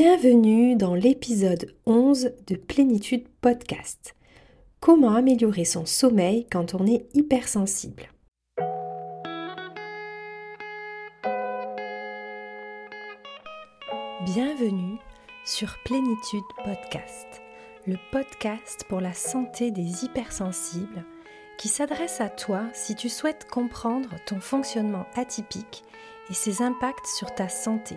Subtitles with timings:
[0.00, 4.14] Bienvenue dans l'épisode 11 de Plénitude Podcast.
[4.78, 8.04] Comment améliorer son sommeil quand on est hypersensible?
[14.24, 14.98] Bienvenue
[15.44, 17.26] sur Plénitude Podcast,
[17.88, 21.04] le podcast pour la santé des hypersensibles
[21.58, 25.82] qui s'adresse à toi si tu souhaites comprendre ton fonctionnement atypique
[26.30, 27.96] et ses impacts sur ta santé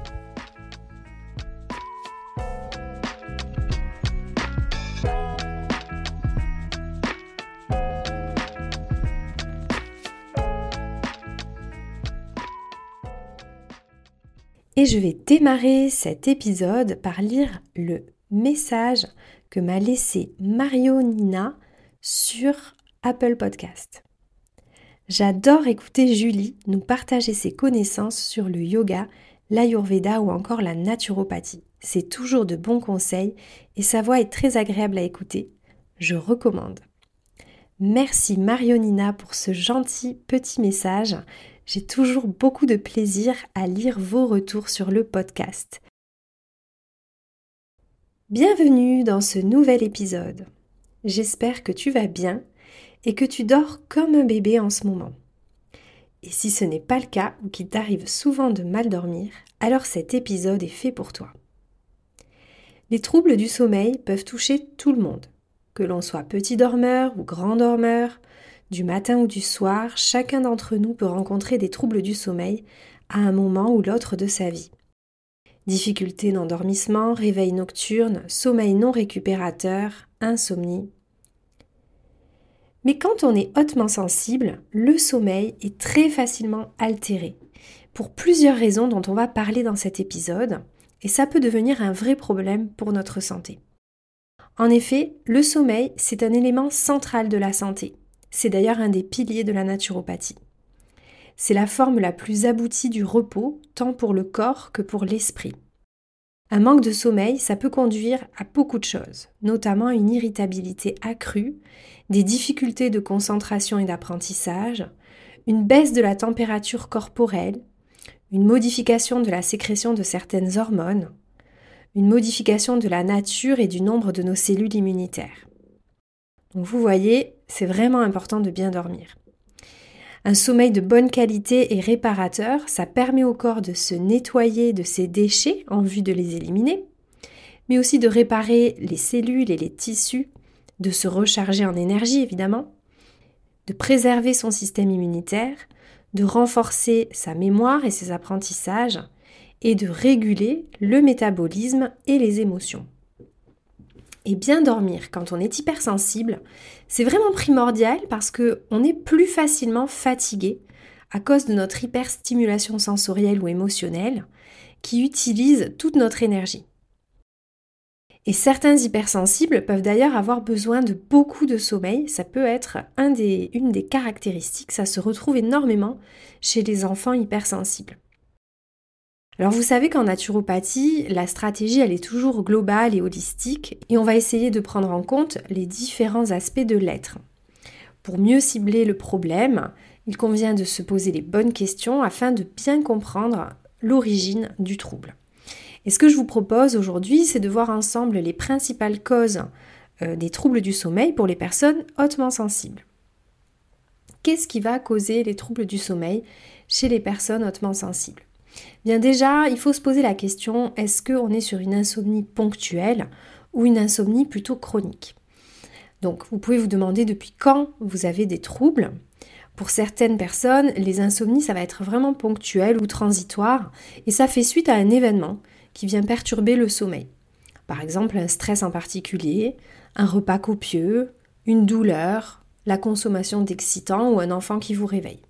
[14.81, 19.05] Et je vais démarrer cet épisode par lire le message
[19.51, 21.55] que m'a laissé Mario Nina
[22.01, 22.55] sur
[23.03, 24.03] Apple Podcast.
[25.07, 29.07] J'adore écouter Julie nous partager ses connaissances sur le yoga,
[29.51, 31.63] l'ayurveda ou encore la naturopathie.
[31.79, 33.35] C'est toujours de bons conseils
[33.75, 35.51] et sa voix est très agréable à écouter.
[35.97, 36.79] Je recommande.
[37.79, 41.17] Merci Marionina pour ce gentil petit message.
[41.73, 45.79] J'ai toujours beaucoup de plaisir à lire vos retours sur le podcast.
[48.29, 50.47] Bienvenue dans ce nouvel épisode.
[51.05, 52.43] J'espère que tu vas bien
[53.05, 55.13] et que tu dors comme un bébé en ce moment.
[56.23, 59.85] Et si ce n'est pas le cas ou qu'il t'arrive souvent de mal dormir, alors
[59.85, 61.31] cet épisode est fait pour toi.
[62.89, 65.27] Les troubles du sommeil peuvent toucher tout le monde,
[65.73, 68.19] que l'on soit petit dormeur ou grand dormeur,
[68.71, 72.63] du matin ou du soir, chacun d'entre nous peut rencontrer des troubles du sommeil
[73.09, 74.71] à un moment ou l'autre de sa vie.
[75.67, 79.91] Difficultés d'endormissement, réveil nocturne, sommeil non récupérateur,
[80.21, 80.89] insomnie,
[82.83, 87.37] mais quand on est hautement sensible, le sommeil est très facilement altéré,
[87.93, 90.63] pour plusieurs raisons dont on va parler dans cet épisode,
[91.03, 93.59] et ça peut devenir un vrai problème pour notre santé.
[94.57, 97.95] En effet, le sommeil, c'est un élément central de la santé.
[98.31, 100.37] C'est d'ailleurs un des piliers de la naturopathie.
[101.35, 105.53] C'est la forme la plus aboutie du repos, tant pour le corps que pour l'esprit.
[106.49, 111.55] Un manque de sommeil, ça peut conduire à beaucoup de choses, notamment une irritabilité accrue,
[112.09, 114.85] des difficultés de concentration et d'apprentissage,
[115.47, 117.61] une baisse de la température corporelle,
[118.31, 121.11] une modification de la sécrétion de certaines hormones,
[121.95, 125.47] une modification de la nature et du nombre de nos cellules immunitaires.
[126.53, 129.17] Donc vous voyez, c'est vraiment important de bien dormir.
[130.23, 134.83] Un sommeil de bonne qualité et réparateur, ça permet au corps de se nettoyer de
[134.83, 136.85] ses déchets en vue de les éliminer,
[137.67, 140.29] mais aussi de réparer les cellules et les tissus,
[140.79, 142.73] de se recharger en énergie évidemment,
[143.67, 145.57] de préserver son système immunitaire,
[146.13, 148.99] de renforcer sa mémoire et ses apprentissages,
[149.61, 152.87] et de réguler le métabolisme et les émotions.
[154.25, 156.41] Et bien dormir quand on est hypersensible,
[156.87, 160.61] c'est vraiment primordial parce qu'on est plus facilement fatigué
[161.11, 164.25] à cause de notre hyperstimulation sensorielle ou émotionnelle
[164.81, 166.65] qui utilise toute notre énergie.
[168.27, 172.07] Et certains hypersensibles peuvent d'ailleurs avoir besoin de beaucoup de sommeil.
[172.07, 174.71] Ça peut être une des caractéristiques.
[174.71, 175.99] Ça se retrouve énormément
[176.39, 177.97] chez les enfants hypersensibles.
[179.39, 184.15] Alors vous savez qu'en naturopathie, la stratégie est toujours globale et holistique et on va
[184.15, 187.17] essayer de prendre en compte les différents aspects de l'être.
[188.03, 189.71] Pour mieux cibler le problème,
[190.07, 193.49] il convient de se poser les bonnes questions afin de bien comprendre
[193.81, 195.15] l'origine du trouble.
[195.85, 199.43] Et ce que je vous propose aujourd'hui, c'est de voir ensemble les principales causes
[200.01, 202.85] euh, des troubles du sommeil pour les personnes hautement sensibles.
[204.23, 206.23] Qu'est-ce qui va causer les troubles du sommeil
[206.67, 208.21] chez les personnes hautement sensibles?
[208.85, 213.07] Bien déjà, il faut se poser la question, est-ce qu'on est sur une insomnie ponctuelle
[213.53, 215.15] ou une insomnie plutôt chronique?
[216.01, 218.91] Donc vous pouvez vous demander depuis quand vous avez des troubles.
[219.55, 223.71] Pour certaines personnes, les insomnies, ça va être vraiment ponctuel ou transitoire
[224.07, 225.39] et ça fait suite à un événement
[225.73, 227.07] qui vient perturber le sommeil.
[227.67, 229.57] Par exemple, un stress en particulier,
[229.95, 231.13] un repas copieux,
[231.45, 235.21] une douleur, la consommation d'excitants ou un enfant qui vous réveille.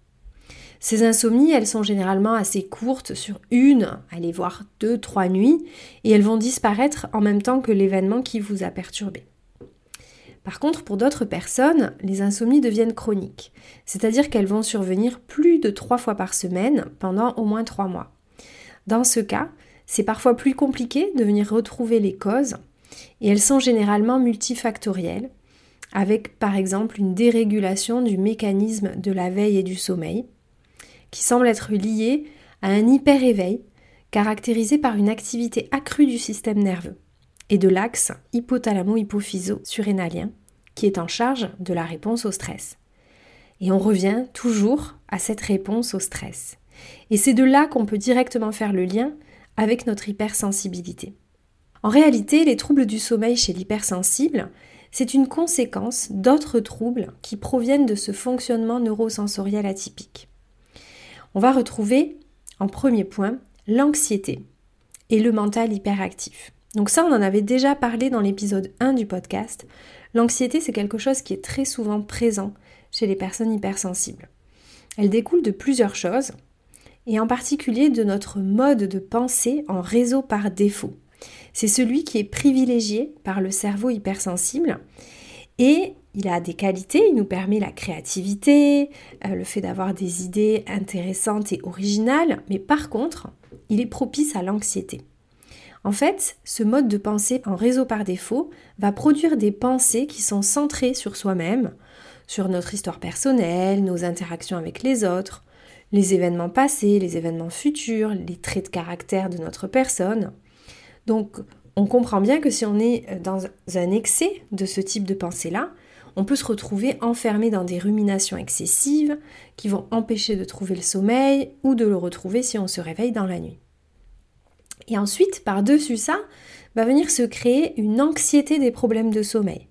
[0.83, 5.63] Ces insomnies, elles sont généralement assez courtes, sur une, allez voir deux, trois nuits,
[6.03, 9.23] et elles vont disparaître en même temps que l'événement qui vous a perturbé.
[10.43, 13.53] Par contre, pour d'autres personnes, les insomnies deviennent chroniques,
[13.85, 18.11] c'est-à-dire qu'elles vont survenir plus de trois fois par semaine pendant au moins trois mois.
[18.87, 19.49] Dans ce cas,
[19.85, 22.55] c'est parfois plus compliqué de venir retrouver les causes,
[23.21, 25.29] et elles sont généralement multifactorielles,
[25.93, 30.25] avec par exemple une dérégulation du mécanisme de la veille et du sommeil,
[31.11, 32.25] qui semble être liée
[32.61, 33.61] à un hyper-éveil
[34.11, 36.97] caractérisé par une activité accrue du système nerveux
[37.49, 40.31] et de l'axe hypothalamo-hypophyso-surrénalien
[40.75, 42.77] qui est en charge de la réponse au stress.
[43.59, 46.57] Et on revient toujours à cette réponse au stress.
[47.09, 49.13] Et c'est de là qu'on peut directement faire le lien
[49.57, 51.13] avec notre hypersensibilité.
[51.83, 54.49] En réalité, les troubles du sommeil chez l'hypersensible,
[54.91, 60.30] c'est une conséquence d'autres troubles qui proviennent de ce fonctionnement neurosensoriel atypique.
[61.33, 62.17] On va retrouver
[62.59, 63.37] en premier point
[63.67, 64.43] l'anxiété
[65.09, 66.51] et le mental hyperactif.
[66.75, 69.67] Donc ça, on en avait déjà parlé dans l'épisode 1 du podcast.
[70.13, 72.53] L'anxiété, c'est quelque chose qui est très souvent présent
[72.91, 74.29] chez les personnes hypersensibles.
[74.97, 76.31] Elle découle de plusieurs choses,
[77.07, 80.97] et en particulier de notre mode de pensée en réseau par défaut.
[81.53, 84.79] C'est celui qui est privilégié par le cerveau hypersensible
[85.57, 88.89] et il a des qualités, il nous permet la créativité,
[89.25, 93.29] euh, le fait d'avoir des idées intéressantes et originales, mais par contre,
[93.69, 95.01] il est propice à l'anxiété.
[95.83, 100.21] En fait, ce mode de pensée en réseau par défaut va produire des pensées qui
[100.21, 101.73] sont centrées sur soi-même,
[102.27, 105.43] sur notre histoire personnelle, nos interactions avec les autres,
[105.91, 110.31] les événements passés, les événements futurs, les traits de caractère de notre personne.
[111.07, 111.37] Donc,
[111.75, 115.71] on comprend bien que si on est dans un excès de ce type de pensée-là,
[116.15, 119.17] on peut se retrouver enfermé dans des ruminations excessives
[119.55, 123.11] qui vont empêcher de trouver le sommeil ou de le retrouver si on se réveille
[123.11, 123.59] dans la nuit.
[124.87, 126.17] Et ensuite, par-dessus ça,
[126.75, 129.67] va venir se créer une anxiété des problèmes de sommeil.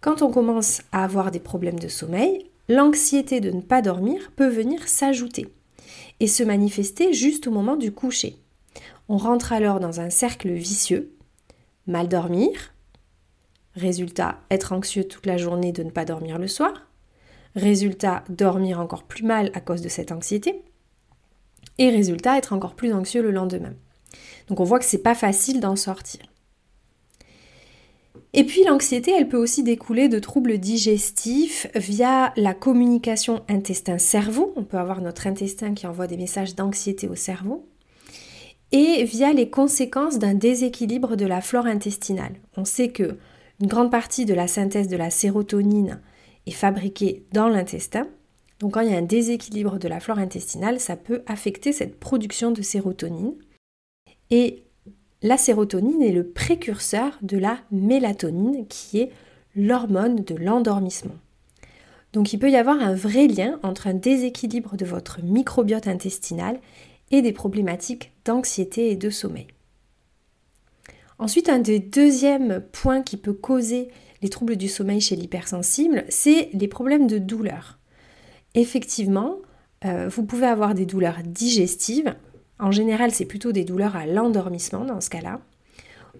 [0.00, 4.48] Quand on commence à avoir des problèmes de sommeil, l'anxiété de ne pas dormir peut
[4.48, 5.48] venir s'ajouter
[6.20, 8.36] et se manifester juste au moment du coucher.
[9.08, 11.12] On rentre alors dans un cercle vicieux,
[11.86, 12.72] mal dormir,
[13.80, 16.86] résultat être anxieux toute la journée de ne pas dormir le soir,
[17.56, 20.62] résultat dormir encore plus mal à cause de cette anxiété,
[21.78, 23.74] et résultat être encore plus anxieux le lendemain.
[24.48, 26.20] Donc on voit que c'est pas facile d'en sortir.
[28.32, 34.52] Et puis l'anxiété, elle peut aussi découler de troubles digestifs via la communication intestin-cerveau.
[34.54, 37.66] On peut avoir notre intestin qui envoie des messages d'anxiété au cerveau.
[38.70, 42.34] Et via les conséquences d'un déséquilibre de la flore intestinale.
[42.56, 43.18] On sait que
[43.60, 46.00] une grande partie de la synthèse de la sérotonine
[46.46, 48.08] est fabriquée dans l'intestin.
[48.58, 51.98] Donc quand il y a un déséquilibre de la flore intestinale, ça peut affecter cette
[51.98, 53.34] production de sérotonine.
[54.30, 54.64] Et
[55.22, 59.10] la sérotonine est le précurseur de la mélatonine qui est
[59.54, 61.16] l'hormone de l'endormissement.
[62.12, 66.58] Donc il peut y avoir un vrai lien entre un déséquilibre de votre microbiote intestinal
[67.10, 69.48] et des problématiques d'anxiété et de sommeil.
[71.20, 73.88] Ensuite, un des deuxièmes points qui peut causer
[74.22, 77.78] les troubles du sommeil chez l'hypersensible, c'est les problèmes de douleur.
[78.54, 79.36] Effectivement,
[79.84, 82.14] euh, vous pouvez avoir des douleurs digestives
[82.58, 85.40] en général, c'est plutôt des douleurs à l'endormissement dans ce cas-là,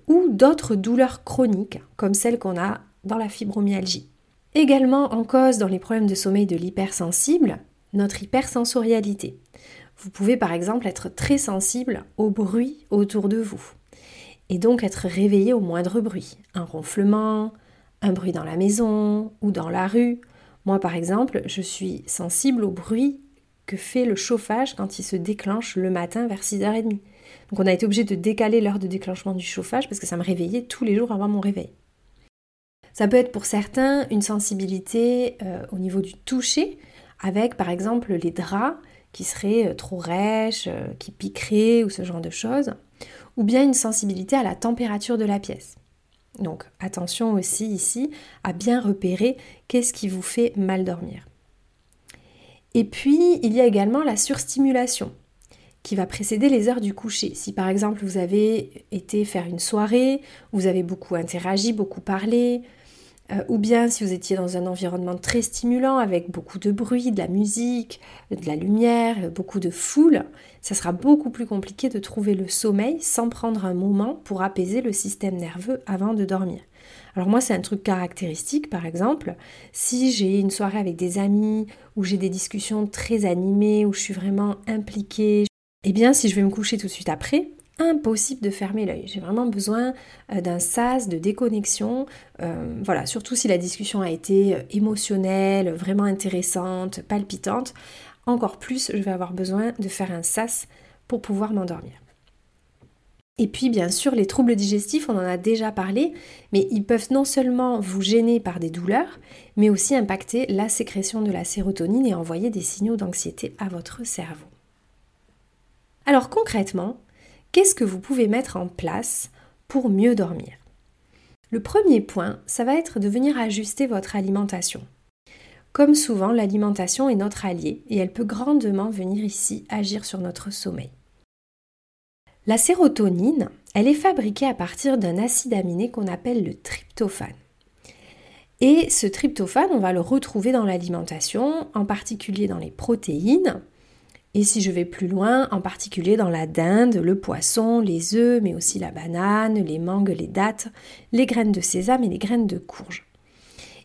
[0.07, 4.09] ou d'autres douleurs chroniques, comme celles qu'on a dans la fibromyalgie.
[4.55, 7.59] Également en cause dans les problèmes de sommeil de l'hypersensible,
[7.93, 9.39] notre hypersensorialité.
[9.99, 13.75] Vous pouvez par exemple être très sensible au bruit autour de vous
[14.51, 17.55] et donc être réveillé au moindre bruit, un ronflement,
[18.03, 20.21] un bruit dans la maison ou dans la rue.
[20.67, 23.21] Moi par exemple, je suis sensible au bruit
[23.65, 26.89] que fait le chauffage quand il se déclenche le matin vers 6h30.
[26.89, 27.01] Donc
[27.61, 30.23] on a été obligé de décaler l'heure de déclenchement du chauffage parce que ça me
[30.23, 31.71] réveillait tous les jours avant mon réveil.
[32.93, 36.79] Ça peut être pour certains une sensibilité euh, au niveau du toucher,
[37.21, 38.77] avec par exemple les draps
[39.13, 42.73] qui seraient euh, trop rêches, euh, qui piqueraient ou ce genre de choses,
[43.41, 45.77] ou bien une sensibilité à la température de la pièce.
[46.39, 48.11] Donc attention aussi ici
[48.45, 51.27] à bien repérer qu'est-ce qui vous fait mal dormir.
[52.75, 55.13] Et puis, il y a également la surstimulation
[55.83, 57.35] qui va précéder les heures du coucher.
[57.35, 60.21] Si par exemple vous avez été faire une soirée,
[60.53, 62.61] vous avez beaucoup interagi, beaucoup parlé,
[63.33, 67.13] euh, ou bien si vous étiez dans un environnement très stimulant avec beaucoup de bruit,
[67.13, 70.25] de la musique, de la lumière, beaucoup de foule,
[70.61, 74.81] ça sera beaucoup plus compliqué de trouver le sommeil sans prendre un moment pour apaiser
[74.83, 76.61] le système nerveux avant de dormir.
[77.15, 79.35] Alors moi c'est un truc caractéristique par exemple,
[79.73, 84.01] si j'ai une soirée avec des amis où j'ai des discussions très animées, où je
[84.01, 85.47] suis vraiment impliquée,
[85.85, 89.05] eh bien si je vais me coucher tout de suite après, impossible de fermer l'œil.
[89.07, 89.95] J'ai vraiment besoin
[90.33, 92.07] euh, d'un sas de déconnexion.
[92.41, 97.75] Euh, voilà, surtout si la discussion a été euh, émotionnelle, vraiment intéressante, palpitante.
[98.27, 100.69] Encore plus, je vais avoir besoin de faire un sas
[101.09, 101.93] pour pouvoir m'endormir.
[103.39, 106.13] Et puis bien sûr, les troubles digestifs, on en a déjà parlé,
[106.53, 109.19] mais ils peuvent non seulement vous gêner par des douleurs,
[109.57, 114.05] mais aussi impacter la sécrétion de la sérotonine et envoyer des signaux d'anxiété à votre
[114.05, 114.45] cerveau.
[116.05, 116.99] Alors concrètement,
[117.53, 119.31] qu'est-ce que vous pouvez mettre en place
[119.69, 120.53] pour mieux dormir?
[121.51, 124.87] Le premier point, ça va être de venir ajuster votre alimentation.
[125.73, 130.53] Comme souvent, l'alimentation est notre allié et elle peut grandement venir ici agir sur notre
[130.53, 130.91] sommeil.
[132.47, 137.35] La sérotonine, elle est fabriquée à partir d'un acide aminé qu'on appelle le tryptophane.
[138.61, 143.63] Et ce tryptophane, on va le retrouver dans l'alimentation, en particulier dans les protéines,
[144.33, 148.41] et si je vais plus loin, en particulier dans la dinde, le poisson, les œufs,
[148.41, 150.69] mais aussi la banane, les mangues, les dattes,
[151.11, 153.07] les graines de sésame et les graines de courge.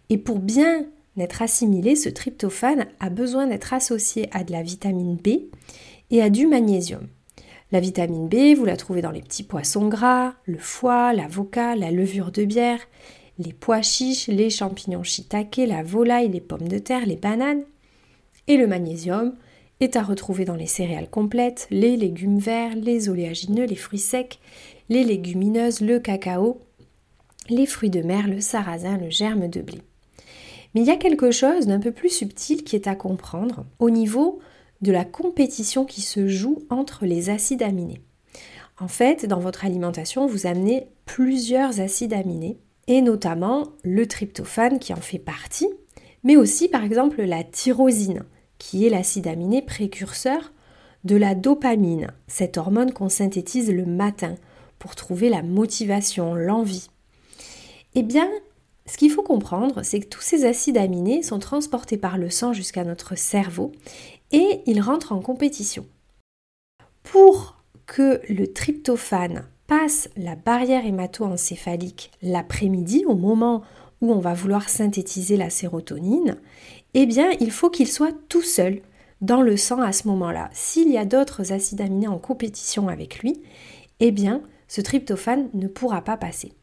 [0.10, 0.86] Et pour bien
[1.18, 5.30] être assimilé, ce tryptophane a besoin d'être associé à de la vitamine B
[6.12, 7.08] et à du magnésium.
[7.72, 11.90] La vitamine B, vous la trouvez dans les petits poissons gras, le foie, l'avocat, la
[11.90, 12.82] levure de bière,
[13.40, 17.64] les pois chiches, les champignons shiitake, la volaille, les pommes de terre, les bananes.
[18.48, 19.34] Et le magnésium,
[19.80, 24.40] est à retrouver dans les céréales complètes, les légumes verts, les oléagineux, les fruits secs,
[24.90, 26.62] les légumineuses, le cacao,
[27.50, 29.82] les fruits de mer, le sarrasin, le germe de blé.
[30.74, 33.90] Mais il y a quelque chose d'un peu plus subtil qui est à comprendre au
[33.90, 34.40] niveau
[34.82, 38.02] de la compétition qui se joue entre les acides aminés.
[38.78, 44.94] En fait, dans votre alimentation, vous amenez plusieurs acides aminés, et notamment le tryptophane qui
[44.94, 45.70] en fait partie,
[46.24, 48.26] mais aussi par exemple la tyrosine,
[48.58, 50.52] qui est l'acide aminé précurseur
[51.04, 54.36] de la dopamine, cette hormone qu'on synthétise le matin
[54.80, 56.90] pour trouver la motivation, l'envie.
[57.94, 58.28] Eh bien,
[58.88, 62.54] ce qu'il faut comprendre, c'est que tous ces acides aminés sont transportés par le sang
[62.54, 63.72] jusqu'à notre cerveau
[64.32, 65.86] et ils rentrent en compétition.
[67.04, 73.64] Pour que le tryptophane passe la barrière hémato-encéphalique l'après-midi, au moment
[74.02, 76.38] où on va vouloir synthétiser la sérotonine,
[76.98, 78.82] eh bien, il faut qu'il soit tout seul
[79.22, 80.50] dans le sang à ce moment-là.
[80.54, 83.42] S'il y a d'autres acides aminés en compétition avec lui,
[84.00, 86.54] eh bien, ce tryptophane ne pourra pas passer.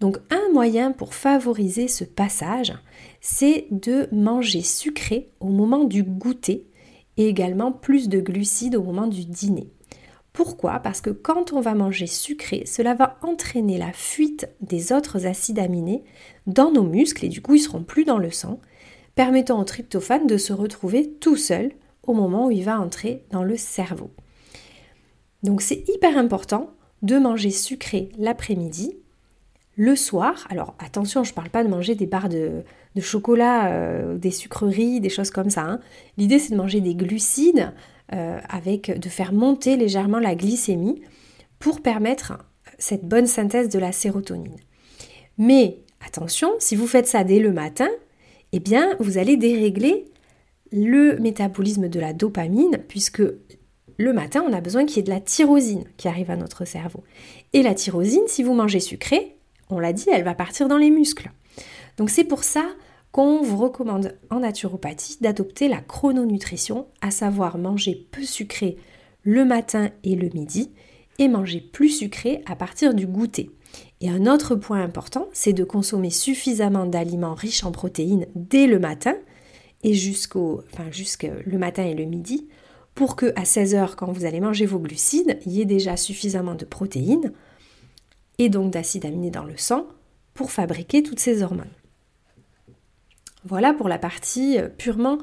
[0.00, 2.74] Donc un moyen pour favoriser ce passage,
[3.20, 6.66] c'est de manger sucré au moment du goûter
[7.16, 9.68] et également plus de glucides au moment du dîner.
[10.32, 10.80] Pourquoi?
[10.80, 15.58] Parce que quand on va manger sucré, cela va entraîner la fuite des autres acides
[15.58, 16.02] aminés
[16.46, 18.60] dans nos muscles et du coup ils seront plus dans le sang
[19.20, 21.72] permettant au tryptophane de se retrouver tout seul
[22.04, 24.10] au moment où il va entrer dans le cerveau.
[25.42, 26.70] Donc c'est hyper important
[27.02, 28.96] de manger sucré l'après-midi.
[29.76, 32.62] Le soir, alors attention, je ne parle pas de manger des barres de,
[32.98, 35.64] chocolat, euh, des sucreries, des choses comme ça.
[35.64, 35.80] Hein.
[36.16, 37.74] L'idée c'est de manger des glucides
[38.14, 41.02] euh, avec de faire monter légèrement la glycémie
[41.58, 42.38] pour permettre
[42.78, 44.56] cette bonne synthèse de la sérotonine.
[45.36, 47.90] Mais attention, si vous faites ça dès le matin,
[48.52, 50.06] eh bien, vous allez dérégler
[50.72, 53.22] le métabolisme de la dopamine, puisque
[53.96, 56.64] le matin, on a besoin qu'il y ait de la tyrosine qui arrive à notre
[56.64, 57.04] cerveau.
[57.52, 59.36] Et la tyrosine, si vous mangez sucré,
[59.68, 61.30] on l'a dit, elle va partir dans les muscles.
[61.96, 62.64] Donc c'est pour ça
[63.12, 68.76] qu'on vous recommande en naturopathie d'adopter la chrononutrition, à savoir manger peu sucré
[69.22, 70.70] le matin et le midi,
[71.18, 73.50] et manger plus sucré à partir du goûter.
[74.00, 78.78] Et un autre point important, c'est de consommer suffisamment d'aliments riches en protéines dès le
[78.78, 79.14] matin
[79.82, 80.84] et jusqu'au enfin
[81.44, 82.48] le matin et le midi
[82.94, 86.54] pour que à 16h quand vous allez manger vos glucides, il y ait déjà suffisamment
[86.54, 87.32] de protéines
[88.38, 89.86] et donc d'acides aminés dans le sang
[90.34, 91.70] pour fabriquer toutes ces hormones.
[93.44, 95.18] Voilà pour la partie euh, purement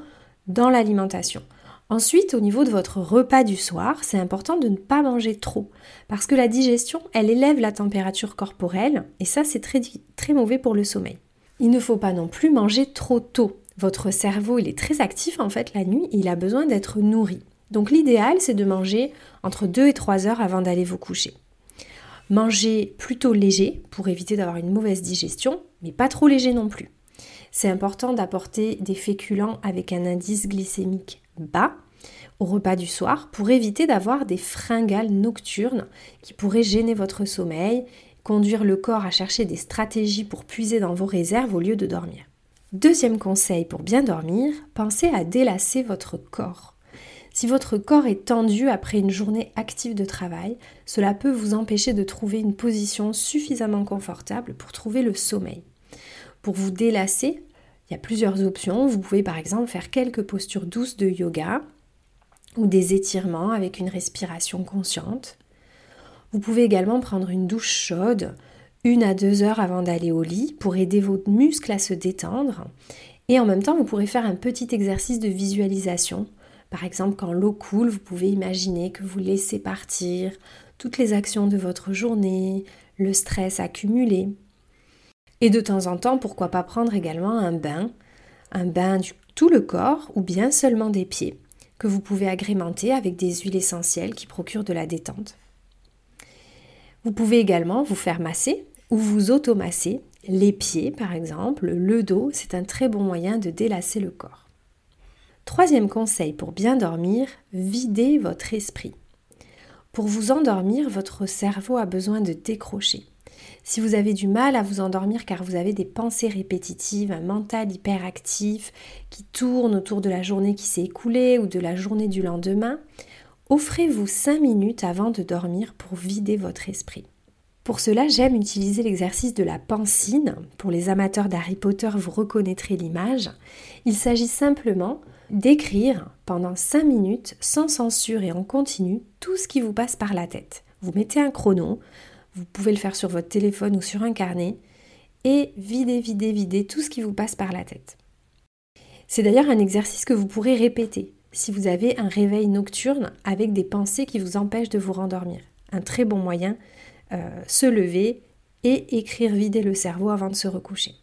[0.46, 1.42] dans l'alimentation.
[1.90, 5.70] Ensuite, au niveau de votre repas du soir, c'est important de ne pas manger trop
[6.06, 10.74] parce que la digestion, elle élève la température corporelle et ça, c'est très, mauvais pour
[10.74, 11.16] le sommeil.
[11.60, 13.56] Il ne faut pas non plus manger trop tôt.
[13.78, 16.98] Votre cerveau, il est très actif en fait la nuit et il a besoin d'être
[16.98, 17.40] nourri.
[17.70, 21.32] Donc l'idéal, c'est de manger entre 2 et 3 heures avant d'aller vous coucher.
[22.28, 26.90] Mangez plutôt léger pour éviter d'avoir une mauvaise digestion, mais pas trop léger non plus.
[27.50, 31.72] C'est important d'apporter des féculents avec un indice glycémique bas
[32.40, 35.86] au repas du soir pour éviter d'avoir des fringales nocturnes
[36.22, 37.84] qui pourraient gêner votre sommeil,
[38.22, 41.86] conduire le corps à chercher des stratégies pour puiser dans vos réserves au lieu de
[41.86, 42.24] dormir.
[42.72, 46.74] Deuxième conseil pour bien dormir, pensez à délasser votre corps.
[47.32, 51.92] Si votre corps est tendu après une journée active de travail, cela peut vous empêcher
[51.92, 55.62] de trouver une position suffisamment confortable pour trouver le sommeil.
[56.42, 57.42] Pour vous délasser,
[57.88, 58.86] il y a plusieurs options.
[58.86, 61.62] Vous pouvez par exemple faire quelques postures douces de yoga
[62.56, 65.38] ou des étirements avec une respiration consciente.
[66.32, 68.34] Vous pouvez également prendre une douche chaude
[68.84, 72.66] une à deux heures avant d'aller au lit pour aider vos muscles à se détendre.
[73.28, 76.26] Et en même temps, vous pourrez faire un petit exercice de visualisation.
[76.70, 80.32] Par exemple, quand l'eau coule, vous pouvez imaginer que vous laissez partir
[80.78, 82.64] toutes les actions de votre journée,
[82.98, 84.28] le stress accumulé.
[85.40, 87.90] Et de temps en temps, pourquoi pas prendre également un bain,
[88.52, 91.38] un bain du tout le corps ou bien seulement des pieds,
[91.78, 95.36] que vous pouvez agrémenter avec des huiles essentielles qui procurent de la détente.
[97.04, 102.30] Vous pouvez également vous faire masser ou vous automasser, les pieds par exemple, le dos,
[102.32, 104.48] c'est un très bon moyen de délasser le corps.
[105.44, 108.94] Troisième conseil pour bien dormir, videz votre esprit.
[109.92, 113.06] Pour vous endormir, votre cerveau a besoin de décrocher.
[113.64, 117.20] Si vous avez du mal à vous endormir car vous avez des pensées répétitives, un
[117.20, 118.72] mental hyperactif
[119.10, 122.80] qui tourne autour de la journée qui s'est écoulée ou de la journée du lendemain,
[123.50, 127.04] offrez-vous 5 minutes avant de dormir pour vider votre esprit.
[127.68, 130.36] Pour cela, j'aime utiliser l'exercice de la pancine.
[130.56, 133.30] Pour les amateurs d'Harry Potter, vous reconnaîtrez l'image.
[133.84, 139.60] Il s'agit simplement d'écrire pendant 5 minutes, sans censure et en continu, tout ce qui
[139.60, 140.64] vous passe par la tête.
[140.80, 141.80] Vous mettez un chrono,
[142.38, 144.56] vous pouvez le faire sur votre téléphone ou sur un carnet,
[145.24, 147.98] et vider, vider, vider tout ce qui vous passe par la tête.
[149.08, 153.52] C'est d'ailleurs un exercice que vous pourrez répéter si vous avez un réveil nocturne avec
[153.52, 155.40] des pensées qui vous empêchent de vous rendormir.
[155.72, 156.56] Un très bon moyen
[157.12, 158.22] euh, se lever
[158.64, 160.94] et écrire vider le cerveau avant de se recoucher.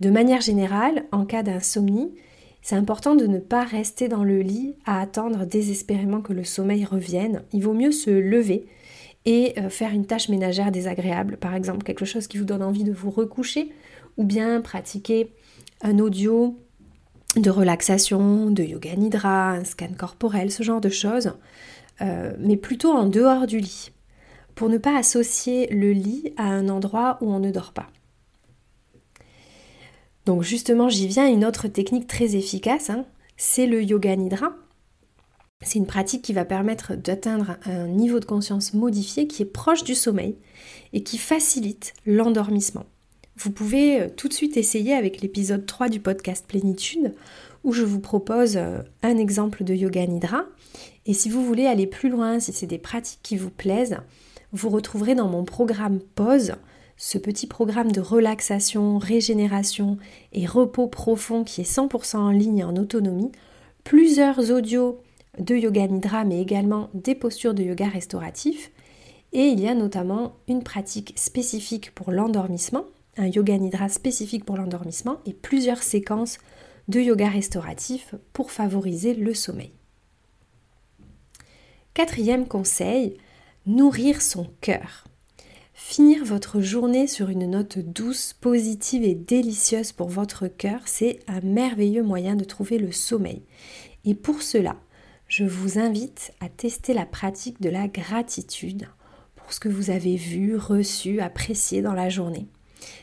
[0.00, 2.14] De manière générale, en cas d'insomnie,
[2.62, 6.84] c'est important de ne pas rester dans le lit à attendre désespérément que le sommeil
[6.84, 7.42] revienne.
[7.52, 8.66] Il vaut mieux se lever
[9.30, 12.82] et euh, faire une tâche ménagère désagréable, par exemple quelque chose qui vous donne envie
[12.82, 13.70] de vous recoucher,
[14.16, 15.32] ou bien pratiquer
[15.82, 16.58] un audio
[17.36, 21.34] de relaxation, de yoga nidra, un scan corporel, ce genre de choses,
[22.00, 23.92] euh, mais plutôt en dehors du lit
[24.56, 27.86] pour ne pas associer le lit à un endroit où on ne dort pas.
[30.26, 34.54] Donc justement, j'y viens, une autre technique très efficace, hein, c'est le yoga nidra.
[35.62, 39.84] C'est une pratique qui va permettre d'atteindre un niveau de conscience modifié qui est proche
[39.84, 40.36] du sommeil
[40.94, 42.86] et qui facilite l'endormissement.
[43.36, 47.14] Vous pouvez euh, tout de suite essayer avec l'épisode 3 du podcast Plénitude
[47.62, 50.44] où je vous propose euh, un exemple de yoga nidra.
[51.04, 53.98] Et si vous voulez aller plus loin, si c'est des pratiques qui vous plaisent,
[54.52, 56.54] vous retrouverez dans mon programme Pause,
[56.96, 59.98] ce petit programme de relaxation, régénération
[60.32, 63.32] et repos profond qui est 100% en ligne et en autonomie,
[63.84, 65.00] plusieurs audios
[65.38, 68.70] de yoga nidra mais également des postures de yoga restauratif
[69.32, 72.84] et il y a notamment une pratique spécifique pour l'endormissement,
[73.16, 76.38] un yoga nidra spécifique pour l'endormissement et plusieurs séquences
[76.88, 79.72] de yoga restauratif pour favoriser le sommeil.
[81.94, 83.16] Quatrième conseil,
[83.66, 85.04] Nourrir son cœur.
[85.74, 91.40] Finir votre journée sur une note douce, positive et délicieuse pour votre cœur, c'est un
[91.42, 93.42] merveilleux moyen de trouver le sommeil.
[94.06, 94.76] Et pour cela,
[95.30, 98.88] je vous invite à tester la pratique de la gratitude
[99.36, 102.48] pour ce que vous avez vu, reçu, apprécié dans la journée.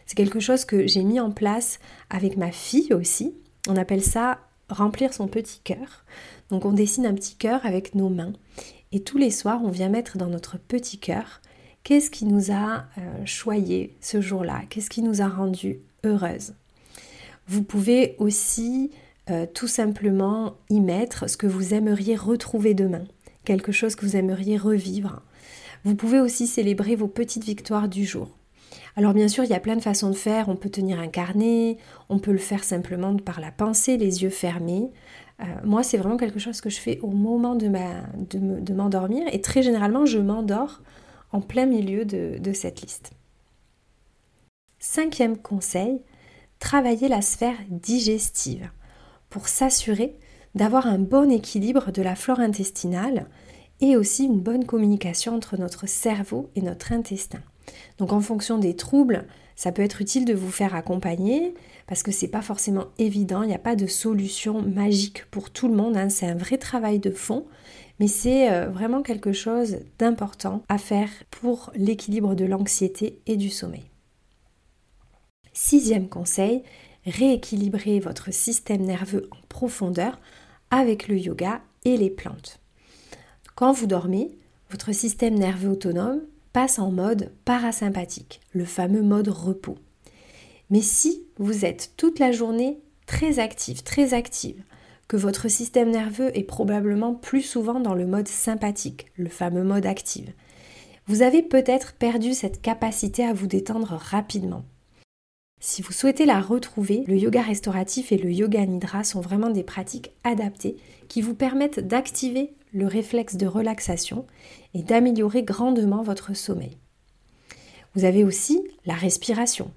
[0.05, 3.33] C'est quelque chose que j'ai mis en place avec ma fille aussi.
[3.69, 6.03] On appelle ça remplir son petit cœur.
[6.49, 8.33] Donc on dessine un petit cœur avec nos mains
[8.91, 11.41] et tous les soirs, on vient mettre dans notre petit cœur
[11.83, 16.55] qu'est-ce qui nous a euh, choyé ce jour-là, qu'est-ce qui nous a rendu heureuse.
[17.47, 18.91] Vous pouvez aussi
[19.29, 23.03] euh, tout simplement y mettre ce que vous aimeriez retrouver demain,
[23.43, 25.21] quelque chose que vous aimeriez revivre.
[25.83, 28.37] Vous pouvez aussi célébrer vos petites victoires du jour.
[28.95, 30.49] Alors bien sûr, il y a plein de façons de faire.
[30.49, 31.77] On peut tenir un carnet,
[32.09, 34.91] on peut le faire simplement par la pensée, les yeux fermés.
[35.41, 37.67] Euh, moi, c'est vraiment quelque chose que je fais au moment de,
[38.73, 40.81] m'endormir et très généralement, je m'endors
[41.31, 43.11] en plein milieu de, de cette liste.
[44.79, 46.01] Cinquième conseil,
[46.59, 48.71] travailler la sphère digestive
[49.37, 50.15] pour s'assurer
[50.55, 53.27] d'avoir un bon équilibre de la flore intestinale
[53.81, 57.37] et aussi une bonne communication entre notre cerveau et notre intestin.
[57.99, 61.53] Donc en fonction des troubles, ça peut être utile de vous faire accompagner
[61.85, 65.67] parce que c'est pas forcément évident, il n'y a pas de solution magique pour tout
[65.67, 66.09] le monde, hein.
[66.09, 67.45] c'est un vrai travail de fond,
[67.99, 73.51] mais c'est euh, vraiment quelque chose d'important à faire pour l'équilibre de l'anxiété et du
[73.51, 73.85] sommeil.
[75.53, 76.63] Sixième conseil,
[77.07, 80.19] rééquilibrer votre système nerveux en profondeur
[80.69, 82.59] avec le yoga et les plantes.
[83.55, 84.37] Quand vous dormez,
[84.69, 86.21] votre système nerveux autonome
[86.53, 89.77] passe en mode parasympathique, le fameux mode repos.
[90.69, 94.61] Mais si vous êtes toute la journée très active, très active,
[95.07, 99.85] que votre système nerveux est probablement plus souvent dans le mode sympathique, le fameux mode
[99.85, 100.33] active,
[101.07, 104.65] vous avez peut-être perdu cette capacité à vous détendre rapidement.
[105.59, 109.63] Si vous souhaitez la retrouver, le yoga restauratif et le yoga nidra sont vraiment des
[109.63, 114.27] pratiques adaptées qui vous permettent d'activer le réflexe de relaxation
[114.75, 116.77] et d'améliorer grandement votre sommeil.
[117.95, 119.71] Vous avez aussi la respiration,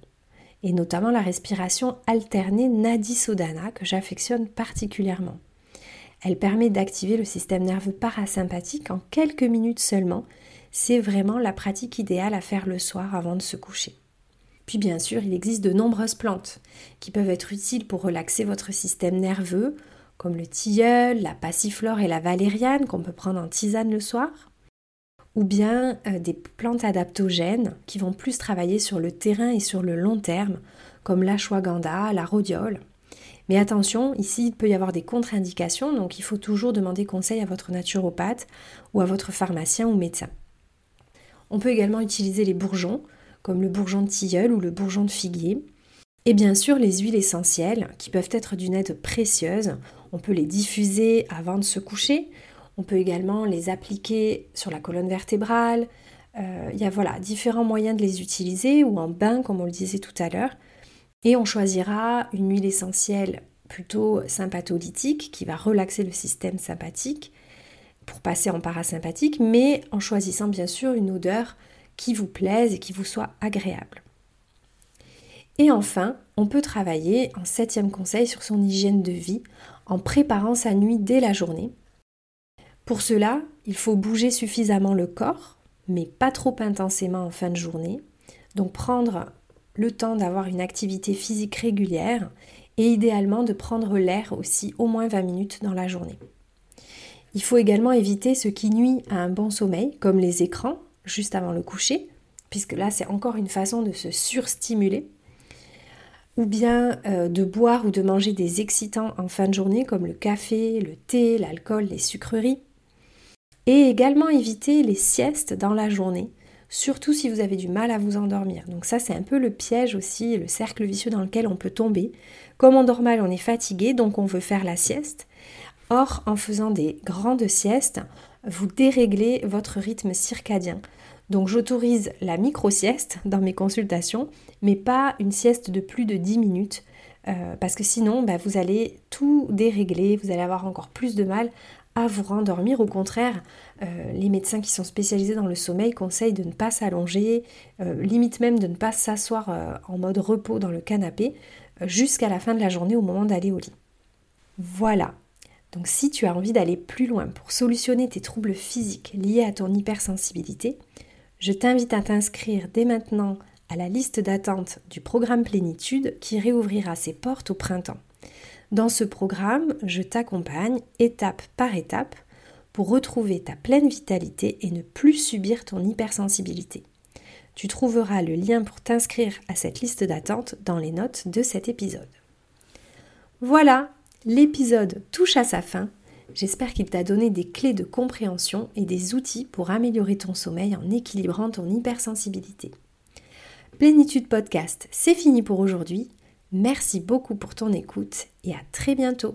[0.62, 5.38] et notamment la respiration alternée Nadi Sodhana que j'affectionne particulièrement.
[6.22, 10.26] Elle permet d'activer le système nerveux parasympathique en quelques minutes seulement.
[10.70, 13.94] C'est vraiment la pratique idéale à faire le soir avant de se coucher.
[14.70, 16.60] Puis bien sûr, il existe de nombreuses plantes
[17.00, 19.74] qui peuvent être utiles pour relaxer votre système nerveux,
[20.16, 24.28] comme le tilleul, la passiflore et la valériane qu'on peut prendre en tisane le soir,
[25.34, 29.82] ou bien euh, des plantes adaptogènes qui vont plus travailler sur le terrain et sur
[29.82, 30.60] le long terme,
[31.02, 32.78] comme l'ashwagandha, la rhodiole.
[33.48, 37.40] Mais attention, ici il peut y avoir des contre-indications, donc il faut toujours demander conseil
[37.40, 38.46] à votre naturopathe
[38.94, 40.28] ou à votre pharmacien ou médecin.
[41.50, 43.02] On peut également utiliser les bourgeons,
[43.42, 45.64] comme le bourgeon de tilleul ou le bourgeon de figuier.
[46.26, 49.76] Et bien sûr les huiles essentielles, qui peuvent être d'une aide précieuse.
[50.12, 52.28] On peut les diffuser avant de se coucher.
[52.76, 55.88] On peut également les appliquer sur la colonne vertébrale.
[56.38, 59.64] Euh, il y a voilà, différents moyens de les utiliser ou en bain comme on
[59.64, 60.56] le disait tout à l'heure.
[61.24, 67.32] Et on choisira une huile essentielle plutôt sympatholytique qui va relaxer le système sympathique
[68.04, 71.56] pour passer en parasympathique, mais en choisissant bien sûr une odeur
[72.00, 74.02] qui vous plaise et qui vous soit agréable.
[75.58, 79.42] Et enfin, on peut travailler en septième conseil sur son hygiène de vie
[79.84, 81.74] en préparant sa nuit dès la journée.
[82.86, 85.58] Pour cela, il faut bouger suffisamment le corps,
[85.88, 88.00] mais pas trop intensément en fin de journée.
[88.54, 89.26] Donc prendre
[89.74, 92.30] le temps d'avoir une activité physique régulière
[92.78, 96.18] et idéalement de prendre l'air aussi au moins 20 minutes dans la journée.
[97.34, 101.34] Il faut également éviter ce qui nuit à un bon sommeil, comme les écrans, juste
[101.34, 102.08] avant le coucher,
[102.50, 105.08] puisque là c'est encore une façon de se surstimuler
[106.36, 110.06] ou bien euh, de boire ou de manger des excitants en fin de journée comme
[110.06, 112.62] le café, le thé, l'alcool, les sucreries.
[113.66, 116.30] Et également éviter les siestes dans la journée,
[116.68, 118.64] surtout si vous avez du mal à vous endormir.
[118.68, 121.70] Donc ça c'est un peu le piège aussi, le cercle vicieux dans lequel on peut
[121.70, 122.12] tomber.
[122.56, 125.26] Comme on dort mal, on est fatigué, donc on veut faire la sieste.
[125.90, 128.00] Or, en faisant des grandes siestes,
[128.46, 130.80] vous déréglez votre rythme circadien.
[131.30, 134.28] Donc j'autorise la micro-sieste dans mes consultations,
[134.62, 136.84] mais pas une sieste de plus de 10 minutes,
[137.28, 141.24] euh, parce que sinon bah, vous allez tout dérégler, vous allez avoir encore plus de
[141.24, 141.50] mal
[141.94, 142.80] à vous rendormir.
[142.80, 143.42] Au contraire,
[143.82, 147.44] euh, les médecins qui sont spécialisés dans le sommeil conseillent de ne pas s'allonger,
[147.80, 151.34] euh, limite même de ne pas s'asseoir en mode repos dans le canapé
[151.82, 153.72] jusqu'à la fin de la journée au moment d'aller au lit.
[154.58, 155.14] Voilà.
[155.72, 159.52] Donc si tu as envie d'aller plus loin pour solutionner tes troubles physiques liés à
[159.52, 160.78] ton hypersensibilité,
[161.38, 166.96] je t'invite à t'inscrire dès maintenant à la liste d'attente du programme Plénitude qui réouvrira
[166.96, 167.98] ses portes au printemps.
[168.72, 172.16] Dans ce programme, je t'accompagne étape par étape
[172.72, 176.82] pour retrouver ta pleine vitalité et ne plus subir ton hypersensibilité.
[177.54, 181.68] Tu trouveras le lien pour t'inscrire à cette liste d'attente dans les notes de cet
[181.68, 182.08] épisode.
[183.40, 183.90] Voilà,
[184.24, 185.88] l'épisode touche à sa fin.
[186.34, 190.76] J'espère qu'il t'a donné des clés de compréhension et des outils pour améliorer ton sommeil
[190.76, 192.70] en équilibrant ton hypersensibilité.
[193.78, 196.10] Plénitude Podcast, c'est fini pour aujourd'hui.
[196.52, 199.34] Merci beaucoup pour ton écoute et à très bientôt.